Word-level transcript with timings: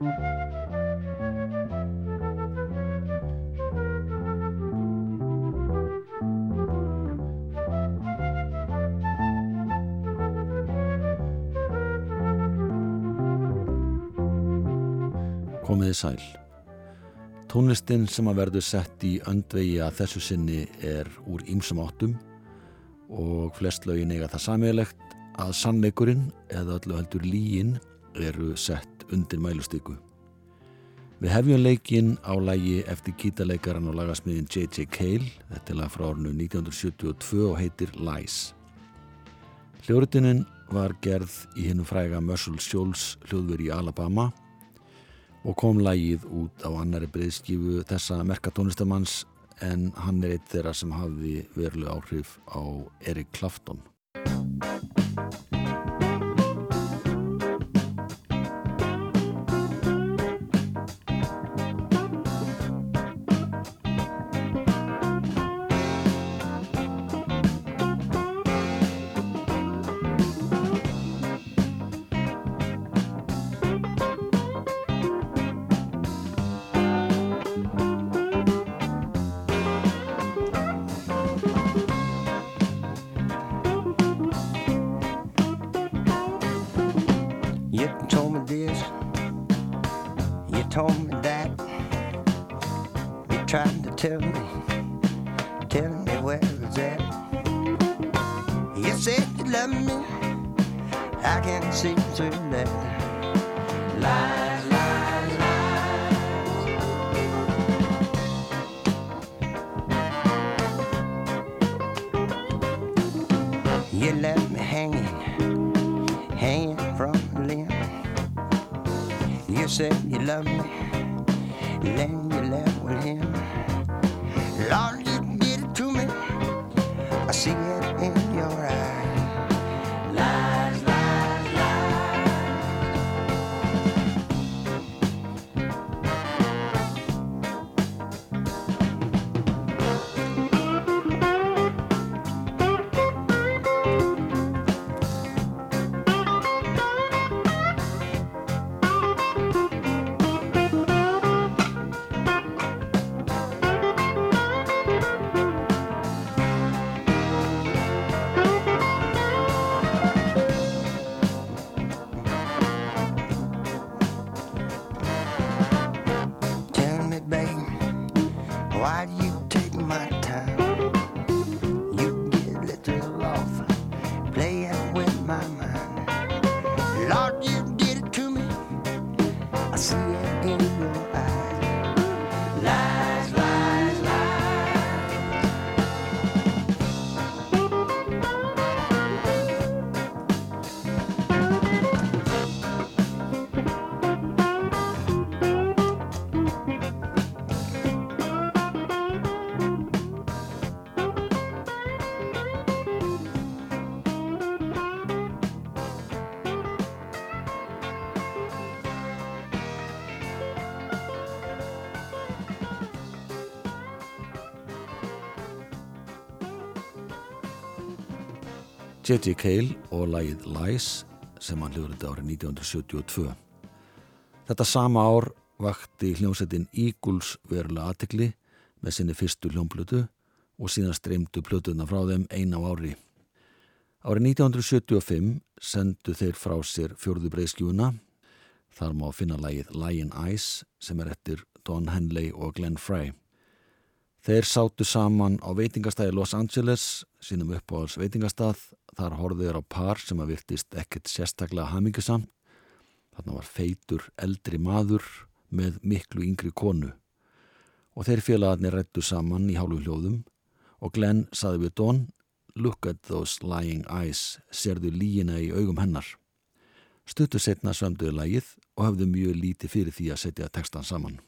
Komiði 0.00 0.12
sæl. 15.92 16.16
Tónlistin 17.50 18.08
sem 18.08 18.24
að 18.24 18.40
verður 18.40 18.64
sett 18.64 19.04
í 19.04 19.20
öndvegi 19.28 19.82
að 19.84 19.98
þessu 19.98 20.22
sinni 20.24 20.64
er 20.80 21.04
úr 21.28 21.44
ýmsum 21.44 21.82
áttum 21.84 22.16
og 23.12 23.52
flest 23.60 23.84
lögin 23.84 24.16
eiga 24.16 24.32
það 24.32 24.46
samíðilegt 24.46 25.04
að 25.44 25.52
sannleikurinn 25.60 26.24
eða 26.48 26.80
öllu 26.80 26.96
heldur 27.02 27.28
líin 27.28 27.76
eru 28.16 28.56
sett 28.56 28.99
undir 29.12 29.40
mælustyku. 29.42 29.96
Við 31.20 31.34
hefjum 31.34 31.60
leikin 31.60 32.14
á 32.24 32.32
lægi 32.40 32.78
eftir 32.88 33.12
kítaleikaran 33.20 33.90
og 33.90 33.98
lagasmiðin 33.98 34.48
J.J. 34.48 34.86
Cale, 34.88 35.28
þetta 35.50 35.74
er 35.74 35.78
lag 35.82 35.92
frá 35.92 36.06
árnu 36.08 36.32
1972 36.32 37.42
og 37.44 37.58
heitir 37.60 37.92
Lies. 38.00 38.54
Hljórutininn 39.84 40.46
var 40.72 40.94
gerð 41.04 41.34
í 41.58 41.66
hinnum 41.68 41.88
fræga 41.88 42.22
Muscle 42.24 42.60
Shoals 42.62 43.18
hljóðveri 43.28 43.68
í 43.68 43.74
Alabama 43.74 44.30
og 45.44 45.56
kom 45.60 45.80
lægið 45.84 46.24
út 46.30 46.64
á 46.64 46.70
annari 46.72 47.08
breyðskifu 47.10 47.82
þessa 47.88 48.22
merka 48.24 48.52
tónlistamanns 48.54 49.24
en 49.64 49.90
hann 50.04 50.24
er 50.24 50.38
eitt 50.38 50.48
þeirra 50.52 50.72
sem 50.76 50.92
hafði 50.94 51.40
veruleg 51.56 51.92
áhrif 51.92 52.38
á 52.48 52.60
Erik 53.04 53.32
told 90.70 90.96
me 91.04 91.14
that. 91.20 91.50
He 93.28 93.36
tried 93.44 93.82
to 93.82 93.90
tell 93.96 94.20
me, 94.20 94.32
tell 95.68 95.90
me 95.90 96.12
where 96.22 96.38
was 96.60 96.78
at. 96.78 97.00
You 98.76 98.92
said 98.92 99.26
you 99.36 99.50
loved 99.50 99.74
me, 99.74 99.94
I 101.24 101.40
can't 101.42 101.74
see 101.74 101.94
through. 102.14 102.49
problem 120.30 120.79
J.J. 219.10 219.32
Cale 219.34 219.72
og 219.90 220.12
lagið 220.12 220.44
Lies 220.54 220.84
sem 221.42 221.58
hann 221.58 221.72
hljóðriti 221.74 222.06
árið 222.06 222.28
1972. 222.36 223.32
Þetta 224.46 224.66
sama 224.70 225.02
ár 225.02 225.26
vakti 225.58 226.12
hljómsettin 226.14 226.68
Eagles 226.70 227.32
verulega 227.50 227.88
aðtikli 227.90 228.28
með 228.78 228.94
sinni 228.94 229.16
fyrstu 229.18 229.50
hljómblötu 229.50 230.04
og 230.62 230.70
síðan 230.70 230.94
streymdu 230.94 231.42
blötuðna 231.42 231.88
frá 231.90 232.04
þeim 232.06 232.28
eina 232.30 232.60
á 232.62 232.70
ári. 232.70 232.92
Árið 234.06 234.28
1975 234.30 235.32
sendu 235.58 236.14
þeir 236.14 236.38
frá 236.38 236.54
sér 236.62 236.94
fjörðu 236.94 237.32
breyðskjúna. 237.34 237.90
Þar 238.78 238.94
má 238.94 239.08
finna 239.10 239.40
lagið 239.42 239.74
Lion 239.74 240.14
Eyes 240.22 240.62
sem 240.78 241.02
er 241.02 241.10
eftir 241.16 241.42
Don 241.66 241.90
Henley 241.90 242.30
og 242.30 242.54
Glenn 242.60 242.78
Frey. 242.78 243.10
Þeir 244.20 244.44
sátu 244.44 244.84
saman 244.84 245.38
á 245.40 245.48
veitingastæði 245.56 246.12
Los 246.12 246.34
Angeles, 246.36 247.06
sínum 247.24 247.54
uppáhalds 247.56 247.96
veitingastað. 247.96 248.58
Þar 248.98 249.16
horfið 249.20 249.46
þeir 249.46 249.58
á 249.60 249.62
par 249.70 250.02
sem 250.02 250.20
að 250.22 250.32
virtist 250.34 250.76
ekkert 250.78 251.10
sérstaklega 251.10 251.70
hamingisamt. 251.70 252.28
Þarna 253.14 253.36
var 253.36 253.46
feitur 253.46 254.06
eldri 254.16 254.58
maður 254.58 255.04
með 255.50 255.78
miklu 255.82 256.24
yngri 256.24 256.52
konu. 256.54 256.92
Og 257.98 258.06
þeir 258.06 258.22
félagarnir 258.24 258.74
rættu 258.74 259.02
saman 259.04 259.50
í 259.50 259.58
hálfu 259.58 259.82
hljóðum 259.82 260.22
og 260.80 260.94
Glenn 260.96 261.26
saði 261.36 261.66
við 261.66 261.74
Don, 261.76 261.98
look 262.56 262.86
at 262.86 263.02
those 263.10 263.44
lying 263.44 263.84
eyes, 263.90 264.38
serðu 264.50 264.92
líina 264.94 265.38
í 265.42 265.50
augum 265.52 265.82
hennar. 265.82 266.06
Stuttu 267.04 267.40
setna 267.42 267.74
sömduðu 267.74 268.14
lægið 268.16 268.54
og 268.78 268.86
hafðu 268.86 269.10
mjög 269.10 269.42
líti 269.42 269.68
fyrir 269.70 269.94
því 269.94 270.12
að 270.14 270.22
setja 270.24 270.48
textan 270.48 270.86
saman. 270.86 271.18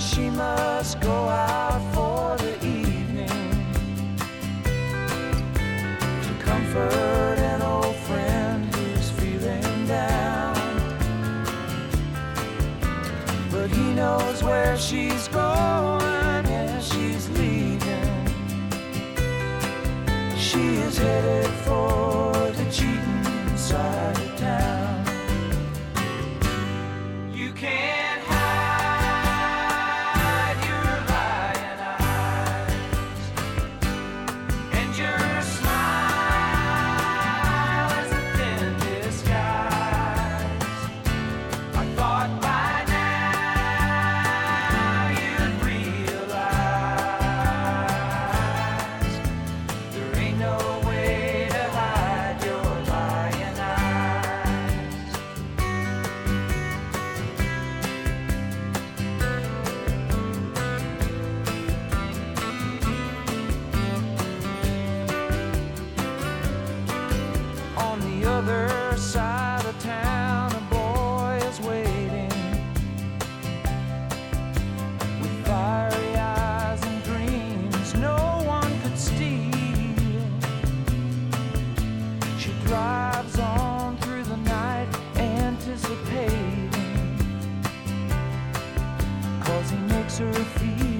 she 0.00 0.30
must 0.30 1.00
go 1.00 1.28
out 1.28 1.82
for 1.94 2.36
the 2.42 2.54
evening 2.64 3.28
to 6.22 6.44
comfort 6.44 7.38
an 7.38 7.60
old 7.62 7.96
friend 8.06 8.74
who's 8.74 9.10
feeling 9.10 9.86
down. 9.86 10.54
But 13.50 13.70
he 13.70 13.92
knows 13.92 14.42
where 14.42 14.76
she's 14.78 15.28
going 15.28 16.46
and 16.46 16.82
she's 16.82 17.28
leaving. 17.30 18.26
She 20.38 20.76
is 20.86 20.96
headed 20.96 21.50
for 21.66 22.32
the 22.58 22.66
cheating 22.70 23.56
side. 23.56 23.95
surface. 90.16 90.95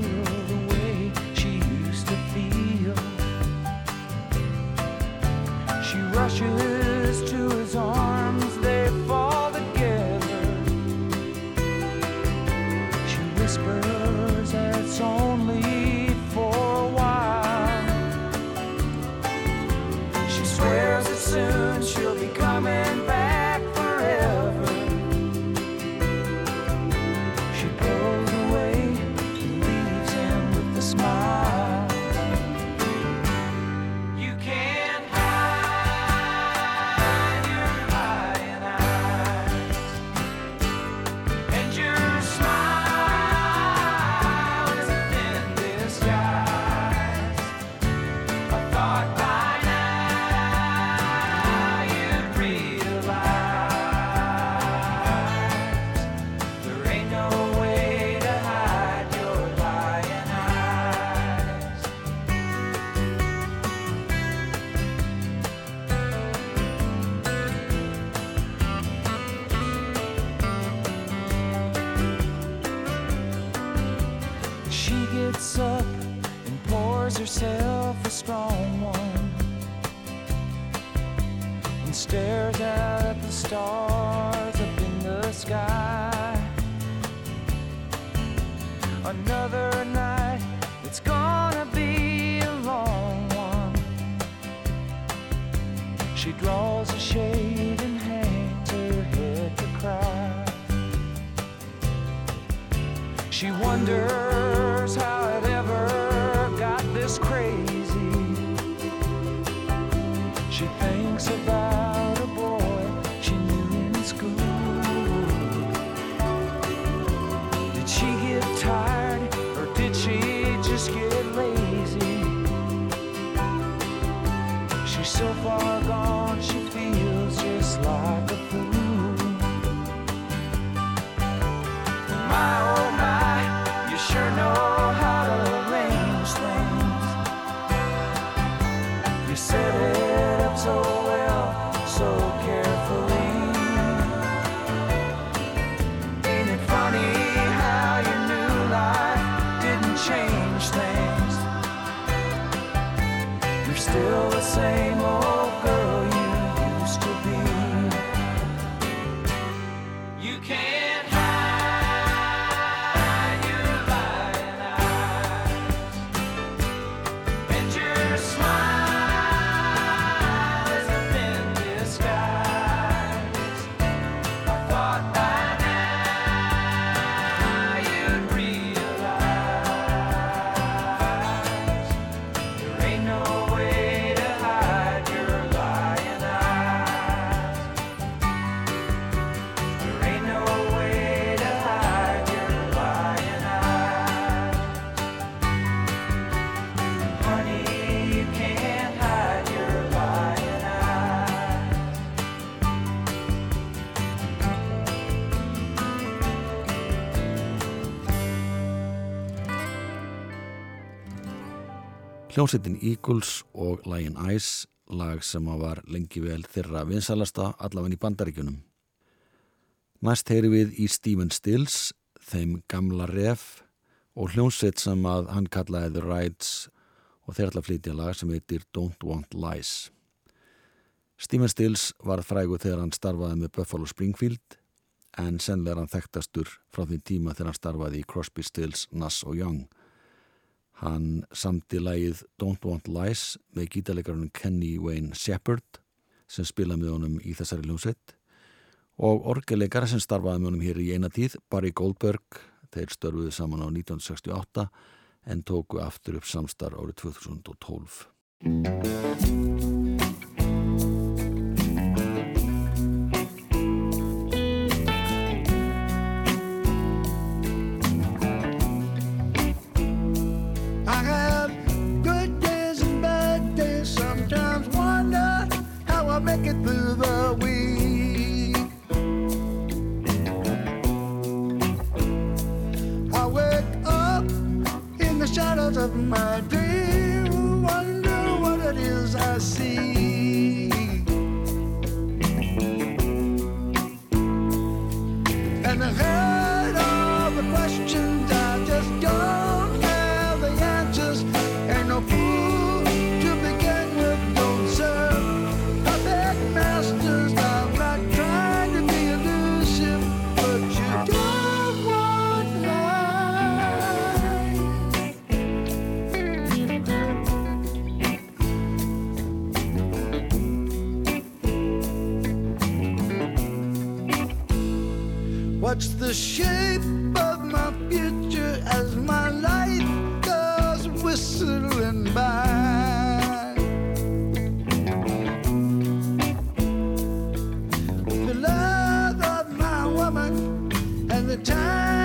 stares 81.96 82.60
out 82.60 83.06
at 83.06 83.22
the 83.22 83.32
stars 83.32 84.54
up 84.54 84.78
in 84.78 84.98
the 84.98 85.32
sky. 85.32 86.38
Another 89.02 89.82
night, 89.86 90.42
it's 90.84 91.00
gonna 91.00 91.64
be 91.72 92.40
a 92.40 92.52
long 92.56 93.26
one. 93.30 93.74
She 96.14 96.32
draws 96.32 96.92
a 96.92 96.98
shade 96.98 97.80
and 97.80 97.98
hangs 97.98 98.70
her 98.72 99.02
head 99.14 99.56
to 99.56 99.64
cry. 99.80 100.44
She 103.30 103.50
wonders. 103.52 104.45
Hljómsveitin 212.36 212.74
Eagles 212.84 213.46
og 213.54 213.86
Lion 213.88 214.18
Eyes, 214.20 214.66
lag 214.92 215.22
sem 215.24 215.46
var 215.56 215.78
lengi 215.88 216.20
vel 216.20 216.42
þeirra 216.44 216.82
vinsalasta 216.84 217.46
allavega 217.64 217.96
í 217.96 218.00
bandaríkunum. 218.02 218.58
Næst 220.04 220.28
heyri 220.28 220.50
við 220.52 220.74
í 220.84 220.88
Stephen 220.92 221.32
Stills, 221.32 221.94
þeim 222.20 222.58
gamla 222.68 223.06
ref 223.08 223.62
og 224.12 224.34
hljómsveit 224.34 224.84
sem 224.84 225.08
að 225.08 225.30
hann 225.32 225.48
kallaði 225.48 225.94
The 225.94 226.02
Rides 226.04 226.50
og 227.24 227.38
þeir 227.38 227.46
alltaf 227.46 227.68
flytja 227.70 227.96
lag 227.96 228.20
sem 228.20 228.36
heitir 228.36 228.68
Don't 228.68 229.08
Want 229.08 229.32
Lies. 229.32 229.72
Stephen 231.16 231.48
Stills 231.48 231.94
var 232.04 232.20
frægu 232.20 232.60
þegar 232.60 232.84
hann 232.84 232.92
starfaði 232.92 233.46
með 233.46 233.54
Buffalo 233.56 233.88
Springfield 233.88 234.60
en 235.24 235.40
senlega 235.40 235.80
hann 235.80 235.88
þekktastur 235.88 236.52
frá 236.68 236.84
því 236.84 237.00
tíma 237.00 237.32
þegar 237.32 237.54
hann 237.54 237.62
starfaði 237.62 238.04
í 238.04 238.06
Crosby, 238.12 238.44
Stills, 238.44 238.90
Nass 238.92 239.24
og 239.24 239.40
Young. 239.40 239.64
Hann 240.82 241.24
samti 241.32 241.80
lægið 241.80 242.22
Don't 242.40 242.66
Want 242.68 242.88
Lies 242.92 243.38
með 243.56 243.70
gítarleikarunum 243.76 244.32
Kenny 244.36 244.74
Wayne 244.82 245.16
Shepherd 245.16 245.80
sem 246.28 246.44
spilaði 246.44 246.82
með 246.82 246.94
honum 246.96 247.16
í 247.22 247.32
þessari 247.38 247.68
ljónsett 247.68 248.16
og 248.96 249.26
orgeleikara 249.32 249.88
sem 249.88 250.00
starfaði 250.02 250.42
með 250.42 250.50
honum 250.50 250.64
hér 250.64 250.80
í 250.80 250.92
eina 250.96 251.10
tíð, 251.12 251.36
Barry 251.52 251.72
Goldberg, 251.76 252.40
þeir 252.72 252.92
störfuði 252.92 253.32
saman 253.32 253.64
á 253.64 253.68
1968 253.68 254.66
en 255.32 255.44
tóku 255.46 255.80
aftur 255.82 256.20
upp 256.20 256.28
samstar 256.28 256.76
árið 256.76 256.96
2012. 257.06 259.55
The 341.36 341.52
time 341.52 341.95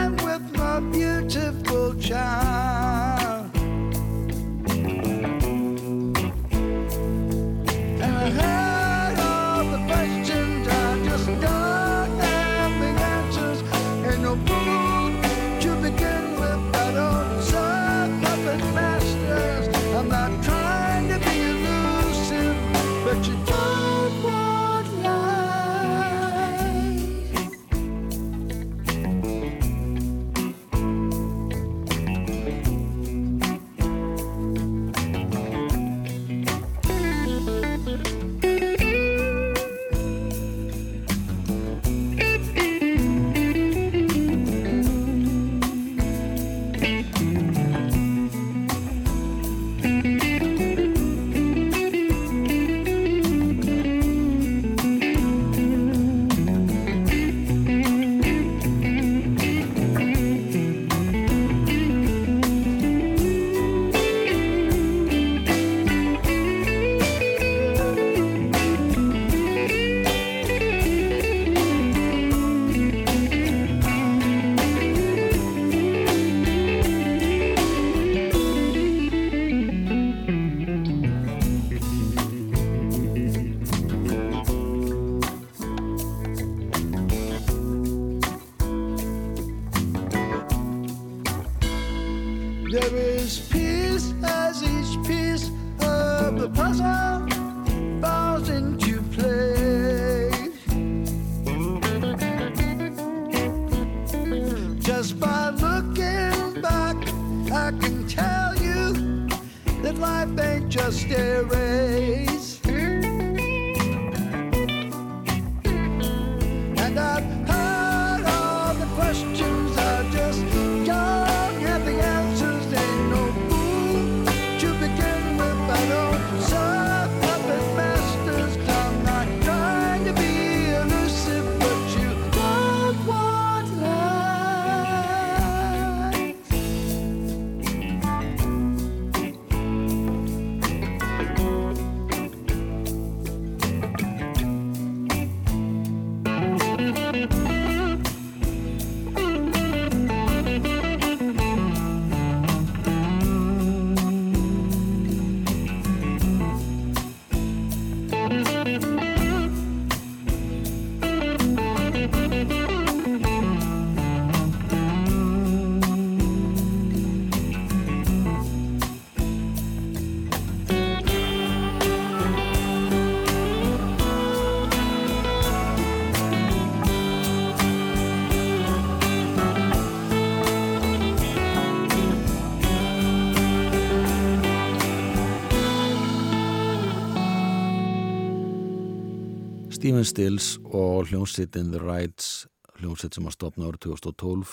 Stephen 189.91 190.05
Stills 190.07 190.45
og 190.71 191.09
hljómsittin 191.09 191.73
The 191.73 191.79
Rights 191.83 192.45
hljómsitt 192.79 193.17
sem 193.17 193.25
að 193.27 193.33
stopna 193.35 193.65
árið 193.67 193.81
2012 193.89 194.51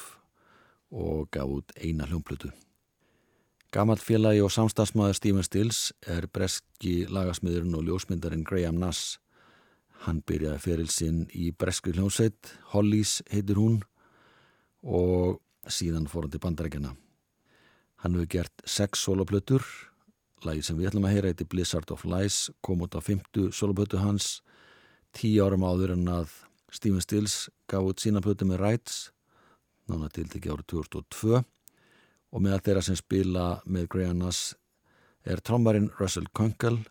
og 0.99 1.28
gaf 1.30 1.52
út 1.54 1.75
eina 1.78 2.09
hljómplötu. 2.11 2.50
Gamalt 3.71 4.02
félagi 4.02 4.42
og 4.42 4.50
samstagsmaður 4.50 5.14
Stephen 5.14 5.47
Stills 5.47 5.92
er 6.11 6.26
breski 6.26 7.04
lagasmiðurinn 7.07 7.76
og 7.78 7.87
ljósmyndarinn 7.87 8.42
Graham 8.49 8.80
Nass. 8.83 9.21
Hann 10.09 10.25
byrjaði 10.26 10.64
feril 10.64 10.90
sinn 10.90 11.23
í 11.30 11.52
breskri 11.54 11.95
hljómsveit, 11.95 12.57
Hollies 12.75 13.21
heitir 13.30 13.62
hún 13.62 13.78
og 14.83 15.38
síðan 15.71 16.11
fór 16.11 16.26
hann 16.26 16.35
til 16.35 16.42
bandarækjana. 16.49 16.97
Hann 18.02 18.18
hefur 18.18 18.33
gert 18.40 18.66
sex 18.66 19.07
soloplötur, 19.07 19.62
lagi 20.42 20.66
sem 20.66 20.83
við 20.83 20.90
ætlum 20.90 21.07
að 21.07 21.14
heyra 21.14 21.30
eitthvað 21.30 21.54
Blizzard 21.54 21.95
of 21.95 22.02
Lies 22.02 22.49
kom 22.59 22.83
út 22.83 22.99
á 22.99 23.00
fymtu 23.07 23.52
soloplötu 23.54 24.02
hans 24.02 24.40
tíu 25.17 25.45
árum 25.45 25.67
áður 25.67 25.95
en 25.97 26.09
að 26.12 26.35
Stephen 26.73 27.05
Stills 27.05 27.49
gaf 27.71 27.87
út 27.87 28.03
sína 28.03 28.23
plötu 28.25 28.49
með 28.49 28.62
Rights 28.62 28.99
nána 29.88 30.11
til 30.12 30.27
ekki 30.29 30.53
árið 30.53 30.67
2002 30.75 31.38
og 31.38 32.45
meðal 32.45 32.62
þeirra 32.65 32.85
sem 32.85 32.99
spila 32.99 33.47
með 33.65 33.88
Graham 33.95 34.23
Nass 34.23 34.53
er 35.25 35.41
trommarinn 35.45 35.91
Russell 35.99 36.29
Kunkel 36.37 36.83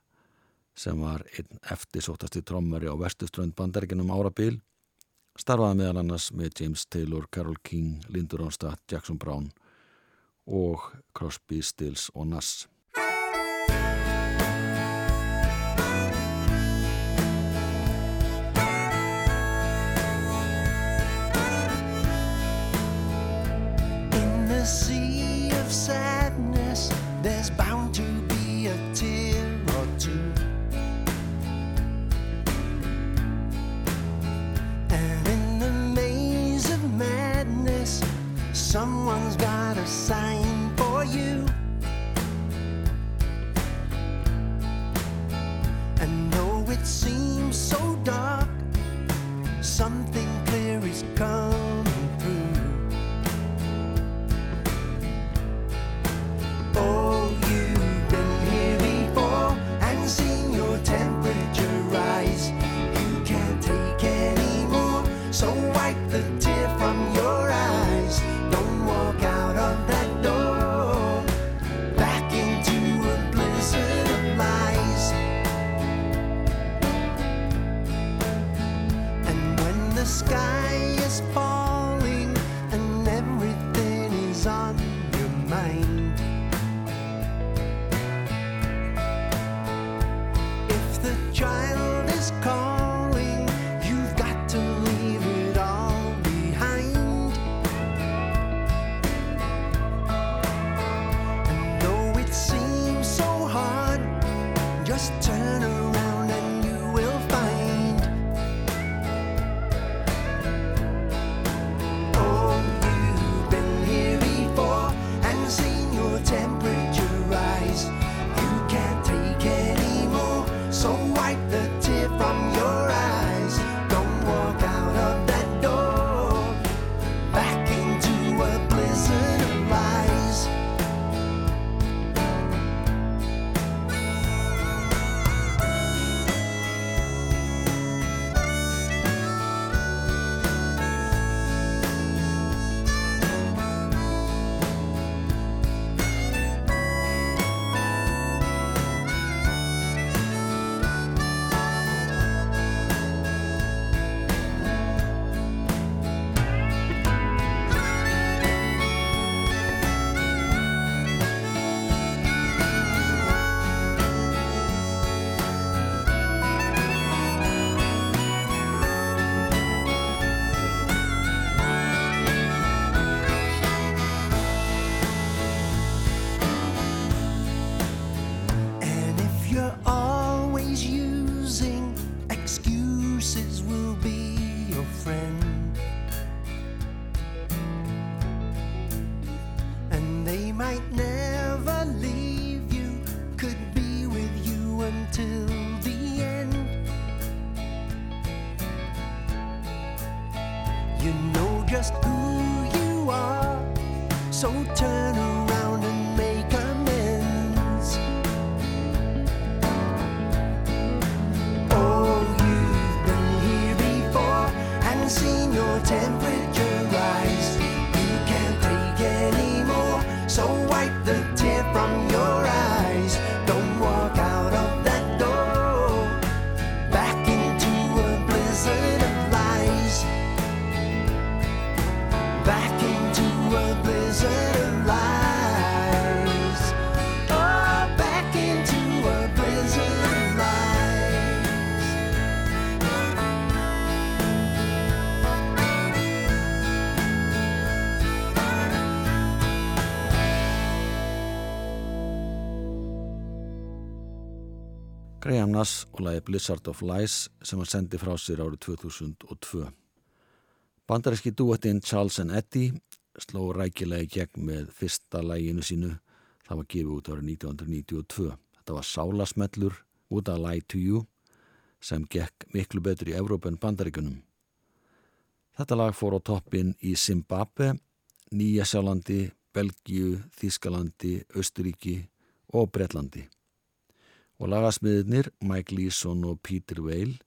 sem 0.77 0.97
var 1.01 1.23
einn 1.37 1.61
eftirsóttasti 1.73 2.43
trommari 2.45 2.89
á 2.89 2.93
vestuströnd 2.97 3.55
bandaríkinum 3.57 4.11
árabil. 4.13 4.59
Starfaði 5.37 5.79
meðal 5.79 6.01
annars 6.01 6.29
með 6.33 6.61
James 6.61 6.85
Taylor, 6.85 7.25
Carole 7.33 7.61
King, 7.65 8.03
Lindur 8.13 8.43
Ronstadt, 8.43 8.81
Jackson 8.89 9.17
Brown 9.21 9.49
og 10.45 10.85
Crosby, 11.17 11.61
Stills 11.65 12.09
og 12.13 12.29
Nass 12.29 12.67
You 201.03 201.13
know 201.33 201.63
just 201.67 201.93
who 202.03 202.19
you 202.77 203.09
are, 203.09 203.59
so 204.31 204.51
turn 204.75 205.15
around 205.15 205.83
and 205.83 206.17
make 206.17 206.51
amends. 206.53 207.97
Oh, 211.71 212.25
you've 212.43 213.05
been 213.07 213.29
here 213.47 213.75
before 213.75 214.47
and 214.89 215.09
seen 215.09 215.53
your 215.53 215.79
temperature 215.81 216.26
Williamnas 255.47 255.87
og 255.93 256.01
lagi 256.03 256.19
Blizzard 256.27 256.67
of 256.67 256.81
Lies 256.81 257.29
sem 257.39 257.59
hann 257.61 257.69
sendi 257.71 257.95
frá 257.95 258.17
sér 258.19 258.41
árið 258.43 258.57
2002. 258.65 259.61
Bandaríski 260.83 261.31
duettinn 261.31 261.79
Charles 261.79 262.19
and 262.19 262.35
Eddie 262.35 262.73
sló 263.15 263.53
rækilega 263.55 264.03
í 264.03 264.09
gegn 264.11 264.43
með 264.43 264.73
fyrsta 264.75 265.21
læginu 265.23 265.63
sínu 265.63 265.93
það 266.43 266.59
var 266.59 266.67
gefið 266.73 266.91
út 266.97 267.11
árið 267.13 267.29
1992. 267.31 268.27
Þetta 268.57 268.75
var 268.75 268.89
Sálasmellur 268.89 269.79
út 270.11 270.33
að 270.33 270.43
Lie 270.43 270.67
to 270.67 270.81
You 270.83 271.05
sem 271.79 272.03
gekk 272.03 272.49
miklu 272.51 272.83
betur 272.83 273.13
í 273.13 273.15
Evrópa 273.15 273.47
en 273.47 273.61
bandaríkunum. 273.61 274.19
Þetta 275.55 275.79
lag 275.79 275.95
fór 275.95 276.19
á 276.19 276.27
toppin 276.27 276.75
í 276.83 276.91
Zimbabwe, 276.99 277.71
Nýjasjálandi, 278.35 279.31
Belgíu, 279.55 280.19
Þískalandi, 280.35 281.21
Östuríki 281.39 282.01
og 282.51 282.67
Breitlandi 282.75 283.29
og 284.37 284.51
lagasmiðinir 284.53 285.31
Mike 285.41 285.75
Leeson 285.75 286.23
og 286.27 286.41
Peter 286.45 286.81
Whale 286.83 287.17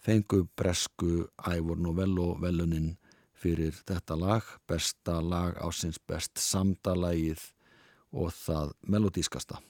fengu 0.00 0.46
bresku 0.56 1.26
Ivor 1.56 1.80
Novello 1.80 2.34
velunin 2.40 2.94
fyrir 3.40 3.72
þetta 3.88 4.16
lag, 4.20 4.44
besta 4.68 5.20
lag 5.24 5.56
á 5.56 5.68
sinns 5.72 6.00
best 6.08 6.40
samdalægið 6.40 7.40
og 8.12 8.32
það 8.34 8.74
melodískasta. 8.84 9.60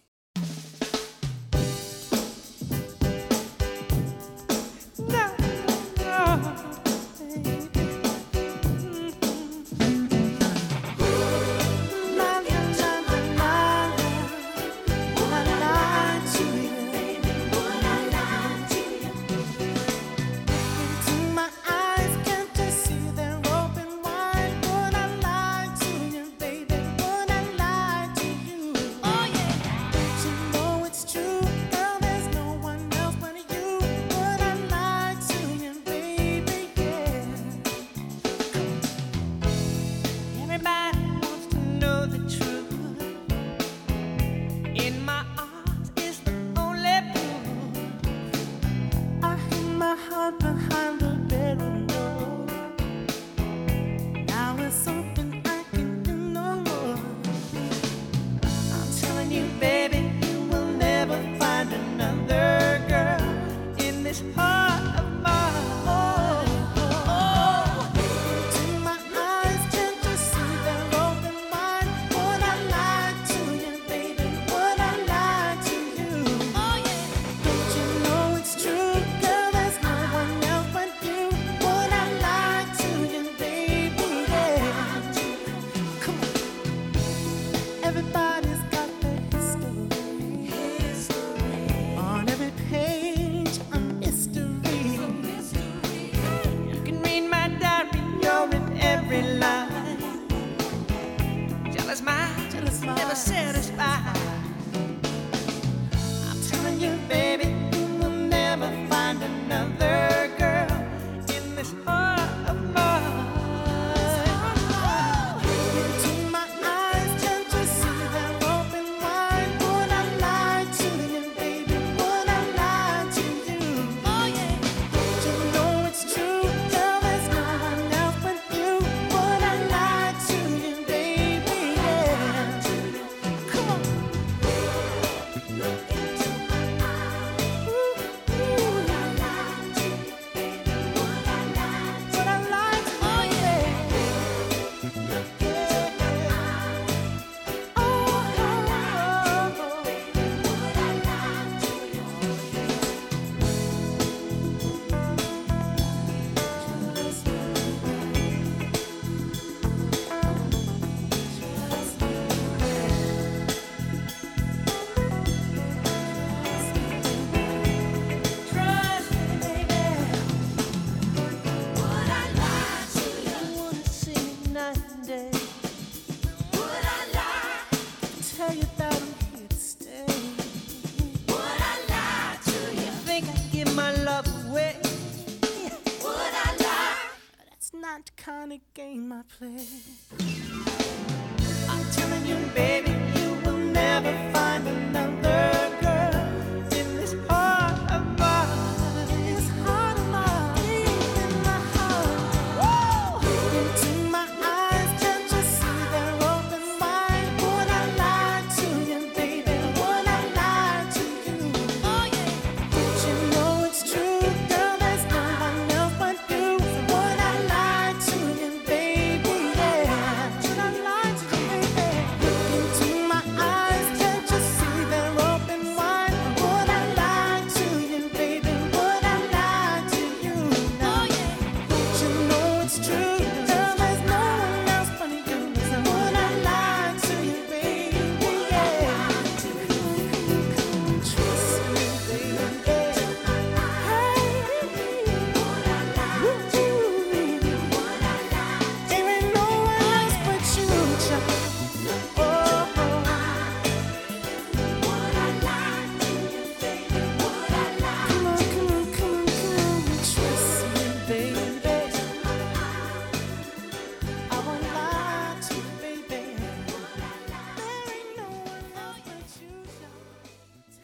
play. 189.38 190.09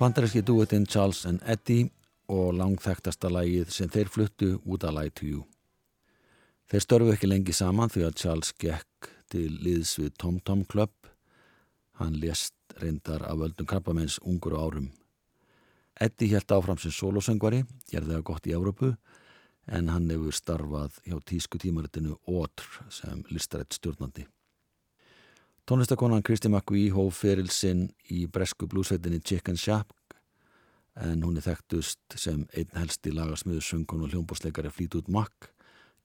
Bandaríski 0.06 0.44
duettinn 0.46 0.84
Charles 0.86 1.24
and 1.26 1.40
Eddie 1.42 1.88
og 2.30 2.52
langþæktasta 2.54 3.26
lagið 3.26 3.72
sem 3.74 3.88
þeir 3.90 4.10
fluttu 4.14 4.50
út 4.62 4.84
að 4.86 4.94
Lie 5.00 5.10
to 5.18 5.26
You. 5.26 5.40
Þeir 6.70 6.84
störfu 6.84 7.14
ekki 7.16 7.26
lengi 7.26 7.54
saman 7.56 7.90
því 7.90 8.04
að 8.06 8.20
Charles 8.20 8.52
gekk 8.54 9.08
til 9.34 9.48
liðs 9.64 9.96
við 9.98 10.12
Tom 10.22 10.38
Tom 10.46 10.62
Club. 10.70 10.92
Hann 11.98 12.20
lést 12.22 12.54
reyndar 12.78 13.26
af 13.26 13.40
völdum 13.42 13.66
krabbamenns 13.66 14.20
ungur 14.22 14.54
árum. 14.54 14.92
Eddie 15.98 16.36
held 16.36 16.54
áfram 16.54 16.78
sem 16.78 16.94
solosöngvari, 16.94 17.64
gerði 17.90 18.14
það 18.14 18.24
gott 18.30 18.46
í 18.46 18.54
Európu, 18.54 18.92
en 19.66 19.90
hann 19.90 20.06
hefur 20.14 20.38
starfað 20.38 21.02
hjá 21.02 21.18
tísku 21.32 21.58
tímaritinu 21.58 22.14
Ótr 22.30 22.78
sem 22.94 23.26
listarætt 23.34 23.74
stjórnandi. 23.80 24.28
Tónlistakonan 25.66 26.22
Kristi 26.22 26.46
McVie 26.48 26.92
hóf 26.94 27.24
feril 27.24 27.48
sinn 27.50 27.88
í 28.14 28.28
bresku 28.30 28.68
blúsveitinni 28.70 29.18
Chicken 29.18 29.56
Shack 29.58 30.14
en 31.02 31.24
hún 31.26 31.40
er 31.40 31.42
þekktust 31.42 32.14
sem 32.14 32.44
einn 32.54 32.70
helsti 32.78 33.10
lagasmiður 33.10 33.64
söngun 33.66 34.04
og 34.06 34.12
hljómbósleikari 34.12 34.70
Fleetwood 34.70 35.10
Mac. 35.10 35.48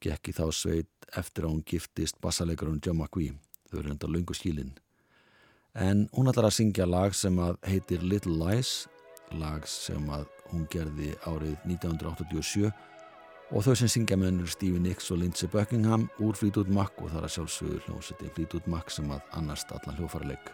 Gekk 0.01 0.31
í 0.31 0.33
þá 0.33 0.47
sveit 0.49 1.05
eftir 1.13 1.45
að 1.45 1.53
hún 1.53 1.61
giftist 1.61 2.17
bassalegarun 2.25 2.81
John 2.81 3.03
McVie 3.03 3.35
þau 3.69 3.83
eru 3.83 3.93
enda 3.93 4.09
löngu 4.09 4.33
skílin 4.33 4.73
en 5.77 6.07
hún 6.17 6.33
ætlar 6.33 6.49
að 6.49 6.57
syngja 6.57 6.89
lag 6.89 7.13
sem 7.13 7.37
að 7.37 7.61
heitir 7.69 8.01
Little 8.01 8.33
Lies 8.41 8.87
lag 9.37 9.69
sem 9.69 10.09
að 10.09 10.25
hún 10.49 10.65
gerði 10.73 11.13
árið 11.29 11.53
1987 11.69 12.73
og 13.51 13.65
þau 13.65 13.75
sem 13.75 13.91
syngja 13.91 14.17
mennur 14.19 14.49
Stevie 14.51 14.79
Nicks 14.81 15.11
og 15.11 15.21
Lindsey 15.21 15.49
Buckingham 15.51 16.07
úr 16.23 16.37
Fleetwood 16.39 16.71
Mac 16.71 16.95
og 17.03 17.11
það 17.11 17.27
er 17.27 17.35
sjálfsögur 17.35 17.85
hljómsveitin 17.87 18.33
Fleetwood 18.37 18.71
Mac 18.71 18.95
sem 18.95 19.11
að 19.11 19.37
annast 19.39 19.75
allan 19.75 19.99
hljófarleik 19.99 20.51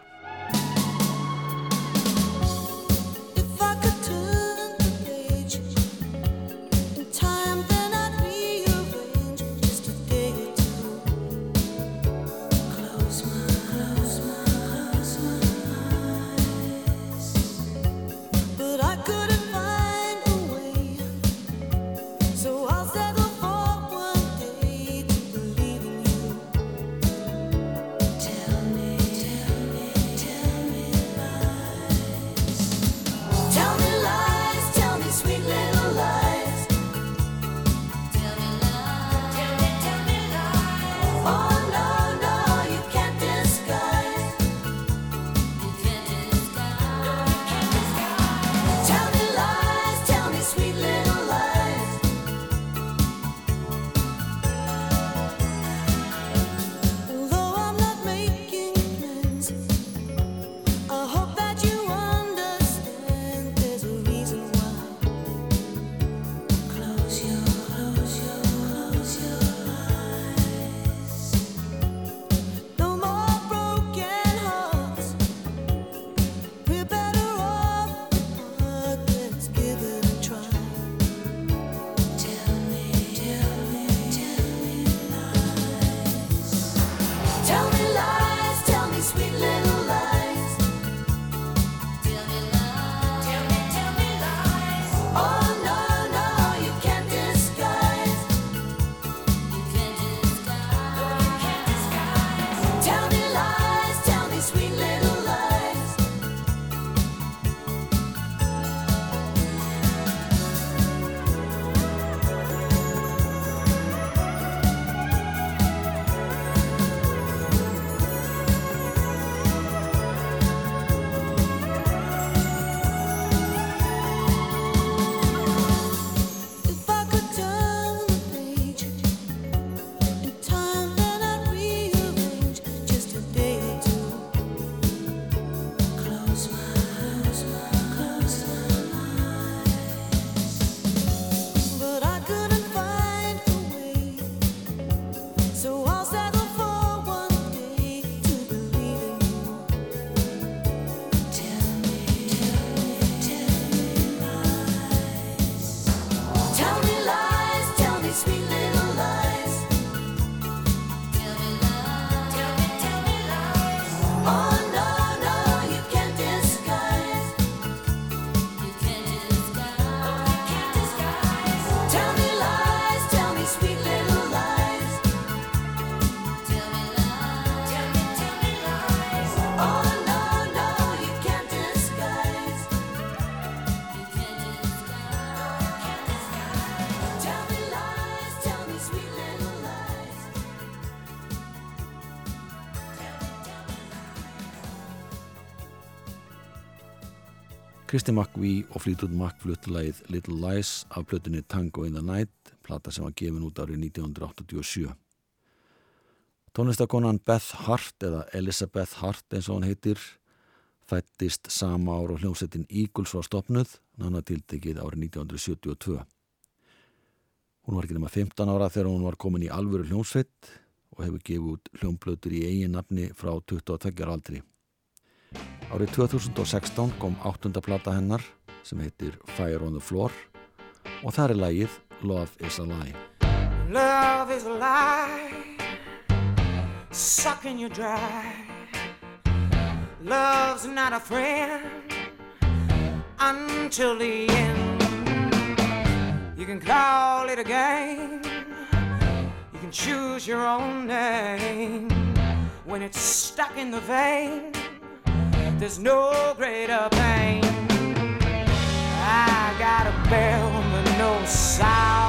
Kristi 197.98 198.12
McVie 198.14 198.62
og 198.70 198.84
Fleetwood 198.84 199.14
Mac 199.18 199.40
fluttulægið 199.42 200.04
Little 200.14 200.36
Lies 200.38 200.84
af 200.94 201.08
plötunni 201.10 201.40
Tango 201.42 201.82
in 201.82 201.96
the 201.96 202.02
Night, 202.02 202.52
plata 202.62 202.92
sem 202.94 203.02
var 203.02 203.14
gefin 203.18 203.42
út 203.42 203.56
árið 203.58 203.80
1987. 203.88 204.92
Tónlistakonan 206.54 207.16
Beth 207.26 207.64
Hart 207.64 208.04
eða 208.06 208.20
Elizabeth 208.38 209.00
Hart 209.00 209.34
eins 209.34 209.48
og 209.48 209.56
hann 209.56 209.66
heitir 209.66 209.98
fættist 210.86 211.50
sama 211.50 211.96
ár 211.98 212.12
og 212.14 212.22
hljómsettin 212.22 212.68
Eagles 212.70 213.16
var 213.18 213.26
stopnuð, 213.26 213.72
nána 213.98 214.22
tiltekið 214.22 214.78
árið 214.78 215.08
1972. 215.08 215.96
Hún 217.66 217.80
var 217.80 217.88
ekki 217.88 217.96
nema 217.98 218.12
15 218.14 218.52
ára 218.54 218.68
þegar 218.70 218.92
hún 218.92 219.08
var 219.08 219.18
komin 219.18 219.48
í 219.48 219.50
alvöru 219.50 219.88
hljómsveit 219.90 220.52
og 220.94 221.02
hefur 221.02 221.26
gefið 221.32 221.50
út 221.56 221.74
hljómblötur 221.82 222.38
í 222.38 222.44
eigin 222.46 222.78
nafni 222.78 223.10
frá 223.10 223.34
22 223.42 223.90
ára 224.06 224.14
aldri. 224.14 224.44
Árið 225.72 225.92
2016 225.96 226.94
kom 226.98 227.16
áttunda 227.24 227.60
plata 227.64 227.92
hennar 227.96 228.24
sem 228.62 228.80
heitir 228.80 229.18
Fire 229.36 229.60
on 229.64 229.76
the 229.76 229.82
Floor 229.82 230.12
og 231.02 231.12
það 231.12 231.34
er 231.34 231.40
lagið 231.42 231.78
Love 232.02 232.30
is 232.46 232.58
a 232.58 232.66
Lie. 232.68 232.94
Love 233.68 234.30
is 234.30 234.46
a 234.46 234.54
lie, 234.54 235.58
sucking 236.90 237.58
you 237.58 237.68
dry. 237.68 238.32
Love's 240.00 240.64
not 240.64 240.92
a 240.92 241.00
friend. 241.00 241.78
until 243.20 243.98
the 243.98 244.28
end. 244.28 244.82
You 246.38 246.46
can 246.46 246.60
call 246.60 247.28
it 247.28 247.38
a 247.38 247.44
game. 247.44 248.22
You 249.52 249.58
can 249.60 249.70
choose 249.70 250.26
your 250.26 250.46
own 250.46 250.86
name. 250.86 251.90
When 252.64 252.82
it's 252.82 253.00
stuck 253.00 253.56
in 253.56 253.70
the 253.70 253.80
vein, 253.80 254.52
there's 255.58 255.78
no 255.78 256.34
greater 256.36 256.88
pain. 256.92 257.42
I 259.00 259.54
got 259.58 259.86
a 259.86 260.10
bell 260.10 260.64
but 260.70 260.98
no 260.98 261.24
sound. 261.24 262.07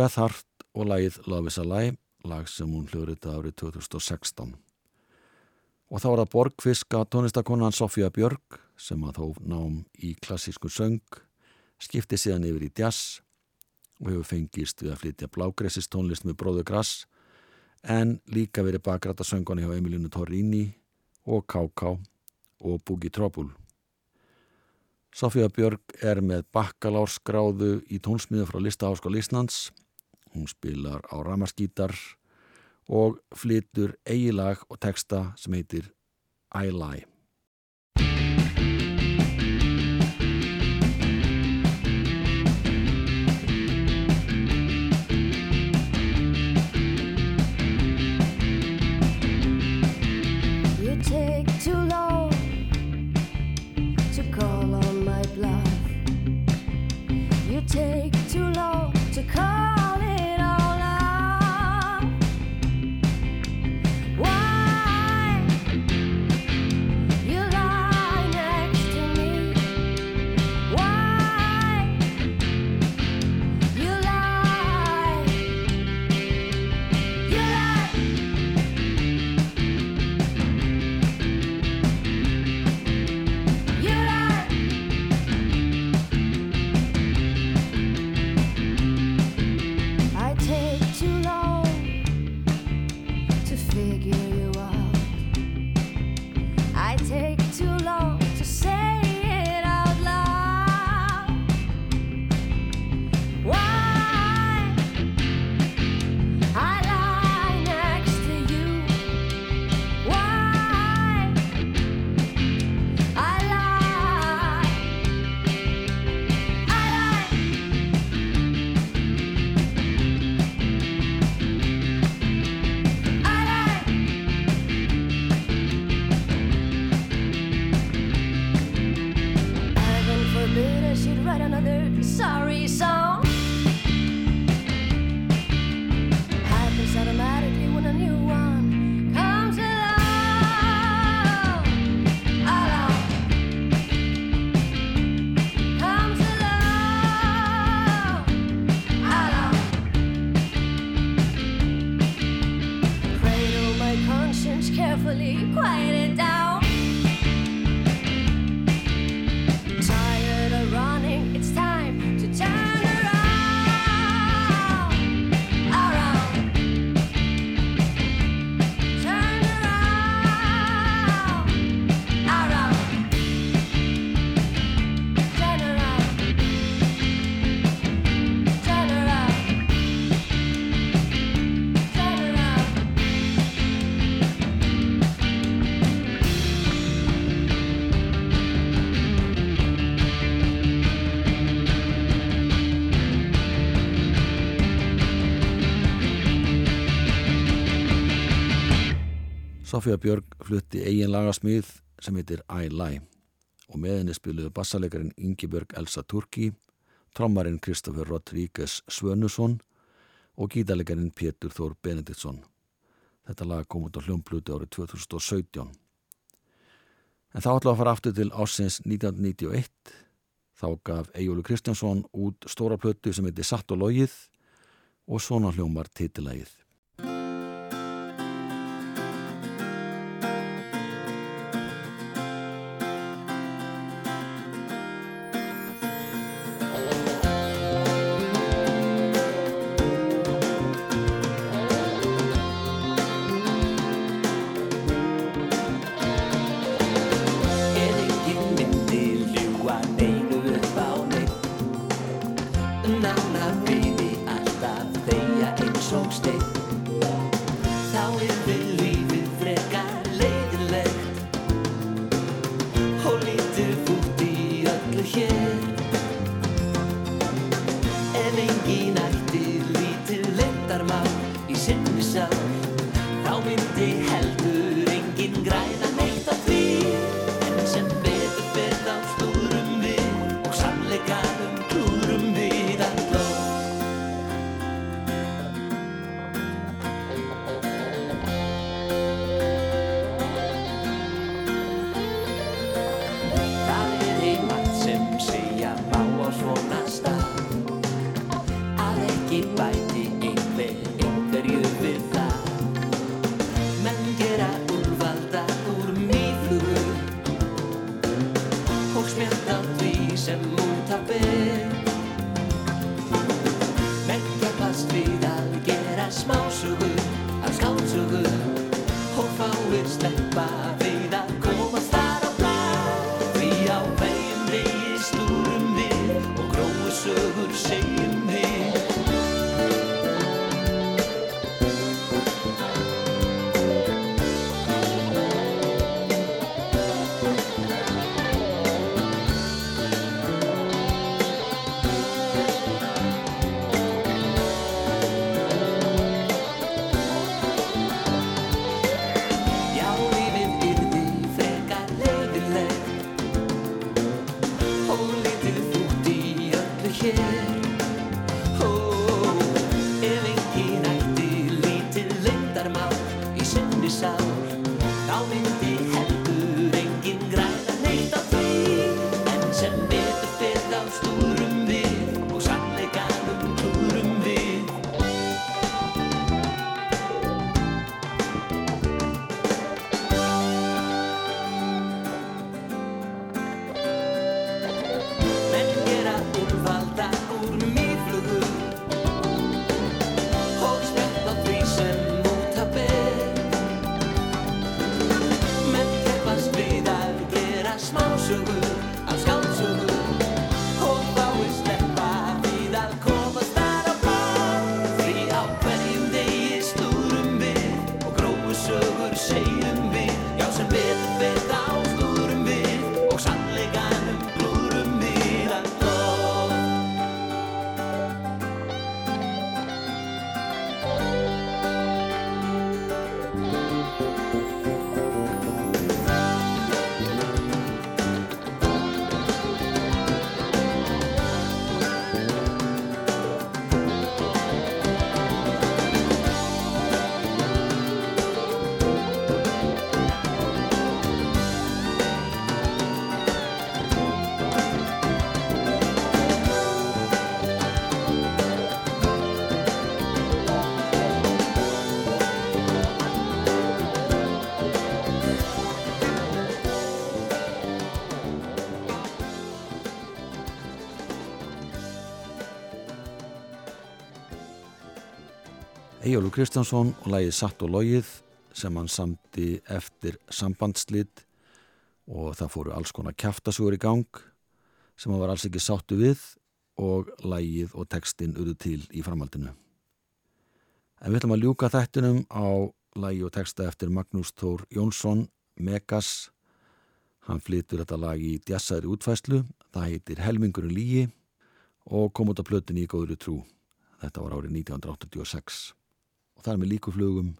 Beth 0.00 0.16
Hart 0.16 0.62
og 0.72 0.86
lagið 0.88 1.18
Love 1.28 1.50
is 1.50 1.58
a 1.60 1.62
Lie, 1.66 1.92
lag 2.24 2.46
sem 2.48 2.68
hún 2.72 2.86
hljóðrita 2.88 3.34
árið 3.36 3.52
2016. 3.66 4.54
Og 5.92 6.00
þá 6.00 6.06
var 6.06 6.20
það 6.22 6.30
borgfiska 6.32 7.00
tónlistakonan 7.12 7.74
Sofía 7.76 8.08
Björg 8.08 8.56
sem 8.80 9.02
að 9.04 9.18
þó 9.18 9.26
nám 9.44 9.74
í 10.00 10.14
klassísku 10.24 10.70
söng, 10.72 11.02
skipti 11.76 12.16
síðan 12.16 12.46
yfir 12.48 12.64
í 12.64 12.70
jazz 12.80 13.18
og 14.00 14.08
hefur 14.08 14.28
fengist 14.30 14.80
við 14.80 14.94
að 14.94 15.02
flytja 15.02 15.28
blágressis 15.34 15.90
tónlist 15.92 16.24
með 16.24 16.38
bróðu 16.40 16.64
grass 16.70 17.04
en 17.84 18.16
líka 18.32 18.64
verið 18.64 18.86
bakræta 18.88 19.26
söngani 19.26 19.66
hjá 19.66 19.74
Emilinu 19.76 20.08
Torrini 20.08 20.62
og 21.28 21.44
K.K. 21.44 21.92
og 22.64 22.80
Boogie 22.88 23.12
Trouble. 23.12 23.50
Sofía 25.12 25.52
Björg 25.52 25.92
er 26.00 26.24
með 26.24 26.48
bakkalársgráðu 26.56 27.82
í 27.92 28.00
tónsmiðu 28.00 28.48
frá 28.48 28.62
Listaháskóla 28.64 29.20
Íslands. 29.20 29.68
Hún 30.34 30.46
spilar 30.48 31.02
á 31.10 31.16
ramaskítar 31.22 31.94
og 32.88 33.18
flytur 33.34 33.96
eigilag 34.06 34.62
og 34.68 34.80
texta 34.80 35.32
sem 35.36 35.54
heitir 35.54 35.92
I 36.54 36.70
Lie. 36.70 37.06
Take 57.70 58.19
Sofía 199.70 199.94
Björg 200.02 200.24
flutti 200.42 200.80
eigin 200.82 201.12
lagasmið 201.12 201.68
sem 202.02 202.16
heitir 202.18 202.40
I 202.50 202.66
Lie 202.72 203.04
og 203.70 203.76
með 203.78 204.00
henni 204.00 204.14
spiluðu 204.16 204.48
bassalegarinn 204.50 205.12
Ingibjörg 205.14 205.76
Elsa 205.78 206.02
Turki, 206.02 206.48
trommarinn 207.14 207.60
Kristoffer 207.62 208.08
Rodríguez 208.10 208.80
Svönusson 208.90 209.60
og 210.34 210.50
gítalegarinn 210.50 211.12
Pétur 211.14 211.54
Þór 211.54 211.76
Benediktsson. 211.86 212.40
Þetta 213.28 213.46
lag 213.46 213.68
kom 213.70 213.84
út 213.86 213.94
á 213.94 214.02
hljómbluti 214.02 214.50
árið 214.50 214.72
2017. 214.74 215.68
En 217.30 217.44
þá 217.44 217.50
ætla 217.52 217.76
að 217.76 217.78
fara 217.84 217.92
aftur 217.94 218.16
til 218.16 218.32
ásins 218.34 218.80
1991. 218.82 219.70
Þá 220.58 220.68
gaf 220.82 221.12
Eyjólu 221.14 221.46
Kristjánsson 221.46 222.02
út 222.10 222.50
stóra 222.50 222.74
plötu 222.74 223.14
sem 223.14 223.30
heitir 223.30 223.46
Satt 223.46 223.70
og 223.70 223.84
Logið 223.84 224.18
og 225.06 225.22
svona 225.22 225.54
hljómar 225.54 225.86
titilægið. 225.94 226.59
Eyjólfur 466.10 466.32
Kristjánsson 466.34 466.88
og 467.04 467.06
lagið 467.12 467.34
Satt 467.36 467.60
og 467.62 467.70
Logið 467.70 468.08
sem 468.56 468.74
hann 468.74 468.88
samti 468.90 469.60
eftir 469.70 470.16
sambandslit 470.26 471.22
og 472.10 472.32
það 472.34 472.50
fóru 472.50 472.72
alls 472.74 472.90
konar 472.96 473.14
kjaftasúur 473.14 473.76
í 473.76 473.78
gang 473.78 474.18
sem 474.98 475.12
hann 475.12 475.22
var 475.22 475.30
alls 475.30 475.46
ekki 475.46 475.62
sáttu 475.62 476.00
við 476.00 476.24
og 476.82 477.12
lagið 477.22 477.78
og 477.78 477.86
textin 477.94 478.34
urðu 478.34 478.56
til 478.58 478.80
í 478.90 479.04
framhaldinu. 479.06 479.54
En 480.98 481.12
við 481.12 481.20
ætlum 481.20 481.36
að 481.36 481.46
ljúka 481.46 481.70
þættinum 481.76 482.24
á 482.26 482.48
lagi 482.98 483.22
og 483.22 483.34
texta 483.38 483.70
eftir 483.70 483.94
Magnús 483.94 484.34
Þór 484.34 484.66
Jónsson, 484.74 485.28
Megas. 485.62 486.32
Hann 487.30 487.38
flytur 487.38 487.84
þetta 487.84 488.02
lag 488.02 488.18
í 488.18 488.40
djassaðri 488.42 488.96
útfæslu, 488.96 489.44
það 489.70 489.92
heitir 489.92 490.26
Helmingurinn 490.26 490.74
lígi 490.74 491.10
og 491.86 492.10
kom 492.10 492.34
út 492.34 492.42
af 492.42 492.50
plötunni 492.50 492.88
í 492.88 492.90
góðri 492.90 493.14
trú. 493.14 493.44
Þetta 494.02 494.24
var 494.26 494.40
árið 494.40 494.64
1986 494.64 495.68
og 496.40 496.46
það 496.46 496.54
er 496.54 496.60
með 496.62 496.72
líkuflugum 496.72 497.30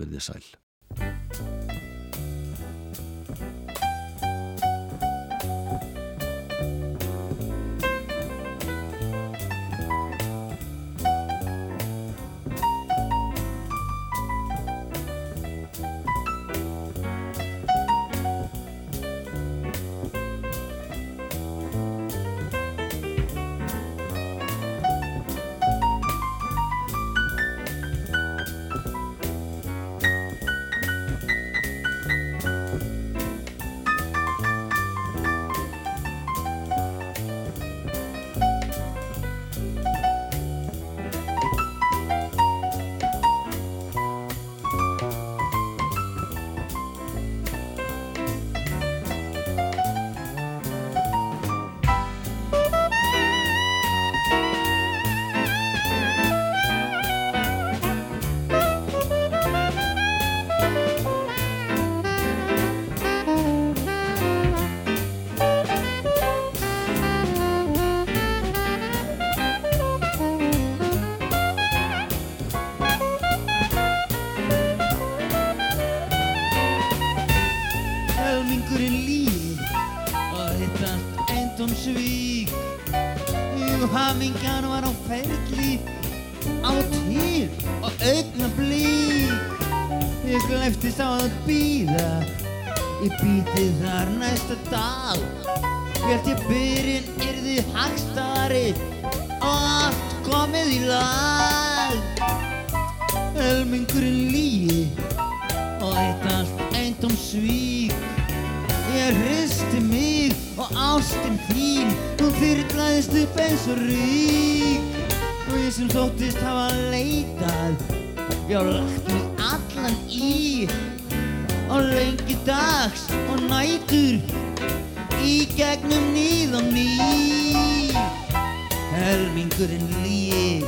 verðið 0.00 0.26
sæl. 0.30 1.79
Já, 118.50 118.62
lagt 118.66 119.06
mig 119.06 119.22
allan 119.38 119.96
í 120.10 120.66
Og 121.70 121.84
lengi 121.86 122.34
dags 122.42 123.04
og 123.30 123.44
nætur 123.46 124.16
Í 125.22 125.34
gegnum 125.54 126.08
nýð 126.16 126.56
og 126.58 126.64
ný. 126.74 127.92
Helmingurinn 128.90 129.86
líg 130.00 130.66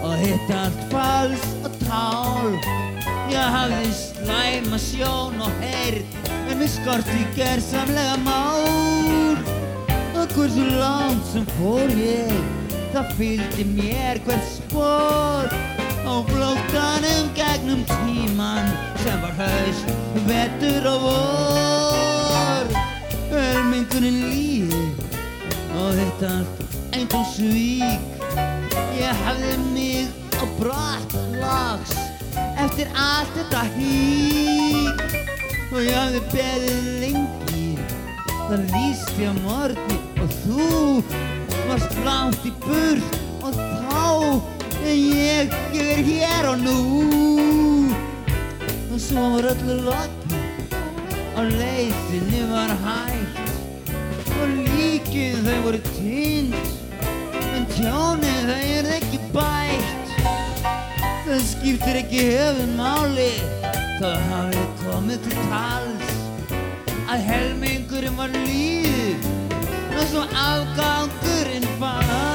Og 0.00 0.14
hitt 0.22 0.54
allt 0.56 0.80
fals 0.88 1.44
og 1.60 1.76
tál. 1.82 2.56
Ég 3.28 3.52
hafði 3.52 3.92
slæma 3.98 4.80
sjón 4.80 5.44
og 5.44 5.60
heyrð 5.60 6.16
En 6.46 6.56
við 6.56 6.72
skorti 6.78 7.26
gersamlega 7.36 8.16
mál. 8.24 9.36
Og 10.16 10.24
hversu 10.32 10.64
langt 10.80 11.28
sem 11.34 11.44
fór 11.58 11.92
ég 12.00 12.32
Það 12.96 13.12
fylgdi 13.20 13.68
mér 13.76 14.24
hvert 14.24 14.50
spór 14.54 15.79
Á 16.10 16.24
flóttanum 16.26 17.30
gegnum 17.38 17.84
tíman 17.86 18.66
Sem 19.02 19.20
var 19.22 19.34
haust, 19.38 19.86
vetur 20.26 20.86
og 20.90 21.00
vor. 21.06 22.66
Helmingurinn 23.30 24.18
líf 24.26 24.74
Og 25.78 25.94
þetta 26.00 26.32
allt 26.40 26.58
eindum 26.98 27.24
svík. 27.30 28.02
Ég 28.98 29.22
hafði 29.22 29.54
mig 29.70 30.10
á 30.34 30.44
brott 30.58 31.14
lags 31.38 31.94
Eftir 32.58 32.90
allt 32.98 33.30
þetta 33.38 33.62
hík. 33.78 35.04
Og 35.70 35.78
ég 35.86 35.94
hafði 35.94 36.26
beðið 36.34 36.86
lengi 37.04 37.68
Það 38.48 38.64
lísti 38.74 39.30
á 39.30 39.34
morgni 39.46 40.00
Og 40.18 40.38
þú 40.42 40.70
varst 41.70 42.00
langt 42.02 42.48
í 42.50 42.56
burt 42.66 43.20
Og 43.46 43.54
þá 43.54 44.59
ég, 44.86 45.54
ég 45.76 45.92
er 45.94 46.02
hér 46.06 46.50
og 46.52 46.58
nú. 46.64 46.78
Og 48.90 48.98
svo 49.00 49.26
var 49.36 49.50
öllu 49.52 49.76
lokið 49.86 50.36
Á 51.38 51.40
leiðinni 51.46 52.40
var 52.50 52.72
hægt 52.82 53.52
Og 54.34 54.56
líkið 54.66 55.38
þau 55.46 55.58
voru 55.68 55.80
týnd 55.92 56.56
En 57.54 57.68
tjónið 57.76 58.50
þau 58.50 58.60
er 58.80 58.90
ekki 58.96 59.20
bætt. 59.34 60.14
Það 61.24 61.42
skiptir 61.52 62.00
ekki 62.02 62.26
höfum 62.34 62.76
máli 62.80 63.30
Það 64.00 64.20
hafði 64.30 64.60
komið 64.80 65.24
til 65.26 65.40
tals. 65.50 66.14
Að 67.12 67.26
helmingurinn 67.26 68.16
var 68.16 68.32
líður. 68.32 69.28
Og 69.92 70.08
svo 70.08 70.24
afgangurinn 70.46 71.68
fann 71.76 72.29